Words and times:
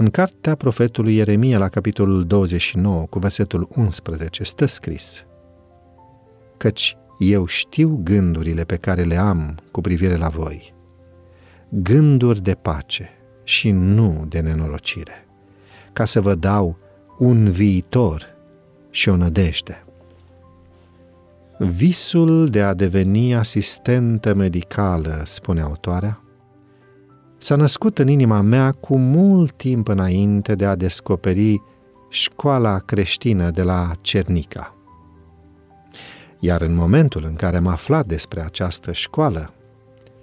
În 0.00 0.10
cartea 0.10 0.54
profetului 0.54 1.14
Ieremia, 1.14 1.58
la 1.58 1.68
capitolul 1.68 2.26
29, 2.26 3.06
cu 3.06 3.18
versetul 3.18 3.68
11, 3.76 4.42
stă 4.42 4.66
scris 4.66 5.24
Căci 6.56 6.96
eu 7.18 7.46
știu 7.46 8.00
gândurile 8.02 8.64
pe 8.64 8.76
care 8.76 9.02
le 9.02 9.16
am 9.16 9.58
cu 9.70 9.80
privire 9.80 10.16
la 10.16 10.28
voi, 10.28 10.74
gânduri 11.68 12.42
de 12.42 12.54
pace 12.54 13.10
și 13.44 13.70
nu 13.70 14.24
de 14.28 14.40
nenorocire, 14.40 15.26
ca 15.92 16.04
să 16.04 16.20
vă 16.20 16.34
dau 16.34 16.78
un 17.18 17.50
viitor 17.50 18.26
și 18.90 19.08
o 19.08 19.16
nădejde. 19.16 19.84
Visul 21.58 22.48
de 22.48 22.62
a 22.62 22.74
deveni 22.74 23.34
asistentă 23.34 24.34
medicală, 24.34 25.22
spune 25.24 25.60
autoarea, 25.60 26.24
s-a 27.42 27.56
născut 27.56 27.98
în 27.98 28.08
inima 28.08 28.40
mea 28.40 28.72
cu 28.72 28.96
mult 28.96 29.52
timp 29.52 29.88
înainte 29.88 30.54
de 30.54 30.64
a 30.64 30.74
descoperi 30.74 31.62
școala 32.08 32.78
creștină 32.78 33.50
de 33.50 33.62
la 33.62 33.90
Cernica. 34.00 34.74
Iar 36.38 36.60
în 36.60 36.74
momentul 36.74 37.24
în 37.24 37.34
care 37.34 37.56
am 37.56 37.66
aflat 37.66 38.06
despre 38.06 38.40
această 38.40 38.92
școală, 38.92 39.52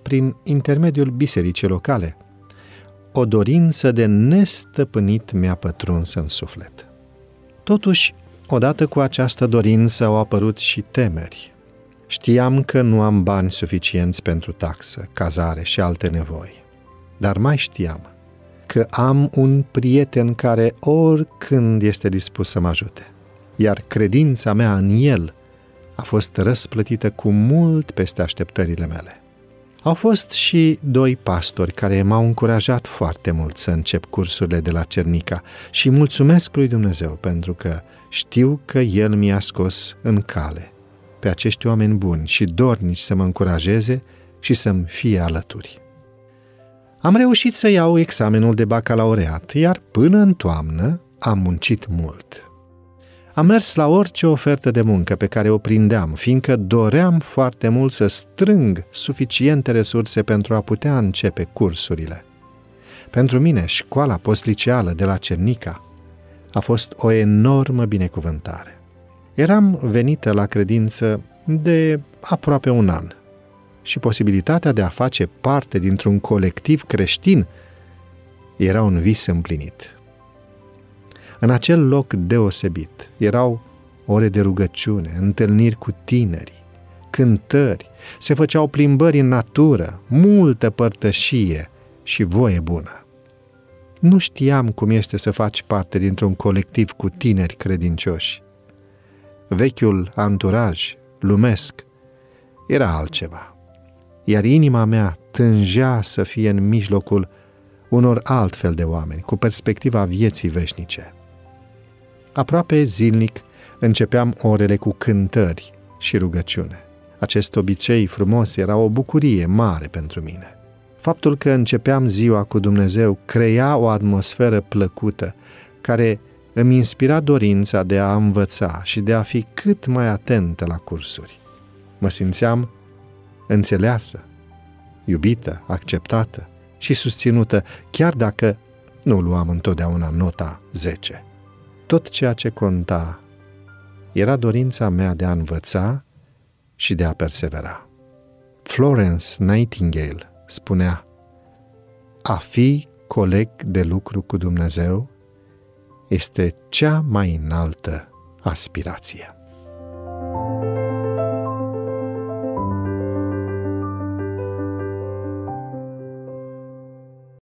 prin 0.02 0.35
intermediul 0.43 1.09
bisericii 1.09 1.67
locale, 1.67 2.17
o 3.12 3.26
dorință 3.26 3.91
de 3.91 4.05
nestăpânit 4.05 5.31
mi-a 5.31 5.55
pătruns 5.55 6.13
în 6.13 6.27
suflet. 6.27 6.85
Totuși, 7.63 8.13
odată 8.48 8.88
cu 8.88 8.99
această 8.99 9.48
dorință 9.48 10.05
au 10.05 10.15
apărut 10.15 10.57
și 10.57 10.81
temeri. 10.81 11.54
Știam 12.07 12.63
că 12.63 12.81
nu 12.81 13.02
am 13.02 13.23
bani 13.23 13.52
suficienți 13.52 14.21
pentru 14.21 14.52
taxă, 14.52 15.09
cazare 15.13 15.63
și 15.63 15.81
alte 15.81 16.07
nevoi. 16.07 16.65
Dar 17.18 17.37
mai 17.37 17.57
știam 17.57 18.01
că 18.65 18.87
am 18.90 19.29
un 19.35 19.63
prieten 19.71 20.34
care 20.34 20.73
oricând 20.79 21.82
este 21.82 22.09
dispus 22.09 22.49
să 22.49 22.59
mă 22.59 22.68
ajute. 22.68 23.12
Iar 23.55 23.84
credința 23.87 24.54
mea 24.54 24.76
în 24.76 24.90
el 24.90 25.34
a 25.96 26.01
fost 26.01 26.37
răsplătită 26.37 27.09
cu 27.09 27.29
mult 27.29 27.91
peste 27.91 28.21
așteptările 28.21 28.85
mele. 28.85 29.21
Au 29.84 29.93
fost 29.93 30.32
și 30.32 30.79
doi 30.84 31.15
pastori 31.15 31.71
care 31.71 32.01
m-au 32.01 32.26
încurajat 32.26 32.87
foarte 32.87 33.31
mult 33.31 33.57
să 33.57 33.71
încep 33.71 34.05
cursurile 34.05 34.59
de 34.59 34.71
la 34.71 34.84
Cernica 34.84 35.41
și 35.71 35.90
mulțumesc 35.90 36.55
lui 36.55 36.68
Dumnezeu 36.68 37.12
pentru 37.12 37.54
că 37.54 37.81
știu 38.09 38.62
că 38.65 38.79
El 38.79 39.15
mi-a 39.15 39.40
scos 39.40 39.96
în 40.02 40.21
cale 40.21 40.71
pe 41.20 41.29
acești 41.29 41.68
oameni 41.68 41.93
buni 41.93 42.27
și 42.27 42.43
dornici 42.43 42.99
să 42.99 43.15
mă 43.15 43.24
încurajeze 43.24 44.04
și 44.40 44.54
să-mi 44.54 44.84
fie 44.87 45.20
alături. 45.20 45.87
Am 47.08 47.16
reușit 47.16 47.54
să 47.54 47.70
iau 47.70 48.00
examenul 48.00 48.54
de 48.54 48.66
bacalaureat, 48.66 49.52
iar 49.52 49.82
până 49.91 50.18
în 50.18 50.34
toamnă 50.34 51.02
am 51.20 51.40
muncit 51.40 51.88
mult. 51.90 52.52
Am 53.34 53.46
mers 53.46 53.76
la 53.76 53.88
orice 53.88 54.27
ofertă 54.27 54.72
de 54.72 54.82
muncă 54.82 55.16
pe 55.16 55.27
care 55.27 55.49
o 55.49 55.58
prindeam, 55.58 56.14
fiindcă 56.14 56.55
doream 56.55 57.20
foarte 57.20 57.68
mult 57.68 57.91
să 57.91 58.08
strâng 58.08 58.86
suficiente 58.91 59.72
resurse 59.72 60.24
pentru 60.24 60.55
a 60.55 60.62
putea 60.62 60.98
începe 60.98 61.44
cursurile. 61.54 62.26
Pentru 63.10 63.40
mine, 63.40 63.66
școala 63.66 64.16
postliceală 64.16 64.92
de 64.92 65.06
la 65.06 65.18
Cernica 65.18 65.84
a 66.53 66.59
fost 66.59 66.94
o 66.97 67.12
enormă 67.12 67.86
binecuvântare. 67.86 68.81
Eram 69.34 69.80
venită 69.81 70.31
la 70.31 70.46
credință 70.46 71.22
de 71.46 72.00
aproape 72.19 72.69
un 72.69 72.90
an 72.90 73.08
și 73.88 74.00
posibilitatea 74.00 74.72
de 74.72 74.81
a 74.81 74.88
face 74.88 75.25
parte 75.41 75.80
dintr-un 75.80 76.19
colectiv 76.19 76.84
creștin 76.84 77.46
era 78.57 78.84
un 78.84 79.00
vis 79.00 79.25
împlinit. 79.25 80.00
În 81.40 81.50
acel 81.50 81.88
loc 81.88 82.14
deosebit 82.14 83.09
erau 83.18 83.62
ore 84.06 84.30
de 84.30 84.42
rugăciune, 84.42 85.16
întâlniri 85.20 85.75
cu 85.75 85.96
tineri, 86.03 86.64
cântări, 87.09 87.90
se 88.20 88.34
făceau 88.34 88.68
plimbări 88.68 89.20
în 89.20 89.28
natură, 89.28 90.02
multă 90.08 90.69
părtășie 90.69 91.69
și 92.04 92.24
voie 92.24 92.59
bună. 92.59 93.06
Nu 94.00 94.18
știam 94.18 94.69
cum 94.69 94.90
este 94.90 95.18
să 95.18 95.31
faci 95.31 95.64
parte 95.68 95.98
dintr-un 95.98 96.36
colectiv 96.36 96.92
cu 96.92 97.09
tineri 97.09 97.56
credincioși. 97.56 98.42
Vechiul 99.48 100.12
anturaj, 100.16 100.96
lumesc, 101.19 101.86
era 102.68 102.96
altceva. 102.96 103.56
Iar 104.30 104.46
inima 104.46 104.86
mea 104.86 105.18
tângea 105.32 106.02
să 106.02 106.24
fie 106.24 106.50
în 106.50 106.68
mijlocul 106.68 107.28
unor 107.90 108.20
altfel 108.24 108.74
de 108.74 108.84
oameni, 108.84 109.22
cu 109.22 109.36
perspectiva 109.36 110.06
vieții 110.06 110.50
veșnice. 110.50 111.14
Aproape 112.34 112.84
zilnic 112.84 113.42
începeam 113.80 114.36
orele 114.42 114.76
cu 114.76 114.96
cântări 114.98 115.72
și 116.00 116.18
rugăciune. 116.18 116.80
Acest 117.20 117.56
obicei 117.56 118.06
frumos 118.06 118.56
era 118.56 118.76
o 118.76 118.90
bucurie 118.90 119.46
mare 119.46 119.88
pentru 119.88 120.22
mine. 120.22 120.58
Faptul 120.98 121.38
că 121.38 121.50
începeam 121.50 122.08
ziua 122.08 122.44
cu 122.44 122.60
Dumnezeu 122.60 123.18
crea 123.26 123.78
o 123.78 123.88
atmosferă 123.88 124.62
plăcută 124.62 125.36
care 125.82 126.20
îmi 126.54 126.76
inspira 126.76 127.20
dorința 127.20 127.84
de 127.84 128.00
a 128.00 128.16
învăța 128.16 128.82
și 128.84 129.00
de 129.00 129.14
a 129.14 129.22
fi 129.22 129.46
cât 129.54 129.86
mai 129.86 130.08
atentă 130.08 130.66
la 130.68 130.76
cursuri. 130.76 131.40
Mă 131.98 132.10
simțeam 132.10 132.70
înțeleasă, 133.47 134.19
iubită, 135.06 135.63
acceptată 135.68 136.50
și 136.78 136.94
susținută, 136.94 137.63
chiar 137.90 138.13
dacă 138.13 138.58
nu 139.03 139.19
luam 139.22 139.50
întotdeauna 139.50 140.09
nota 140.09 140.62
10. 140.74 141.24
Tot 141.86 142.09
ceea 142.09 142.34
ce 142.34 142.50
conta 142.50 143.22
era 144.12 144.36
dorința 144.36 144.90
mea 144.90 145.13
de 145.13 145.25
a 145.25 145.31
învăța 145.31 146.03
și 146.75 146.96
de 146.96 147.03
a 147.03 147.13
persevera. 147.13 147.90
Florence 148.63 149.25
Nightingale 149.44 150.31
spunea, 150.46 151.06
a 152.22 152.36
fi 152.36 152.88
coleg 153.07 153.63
de 153.63 153.84
lucru 153.84 154.22
cu 154.22 154.38
Dumnezeu 154.38 155.09
este 156.09 156.56
cea 156.69 157.06
mai 157.07 157.40
înaltă 157.44 158.09
aspirație. 158.41 159.37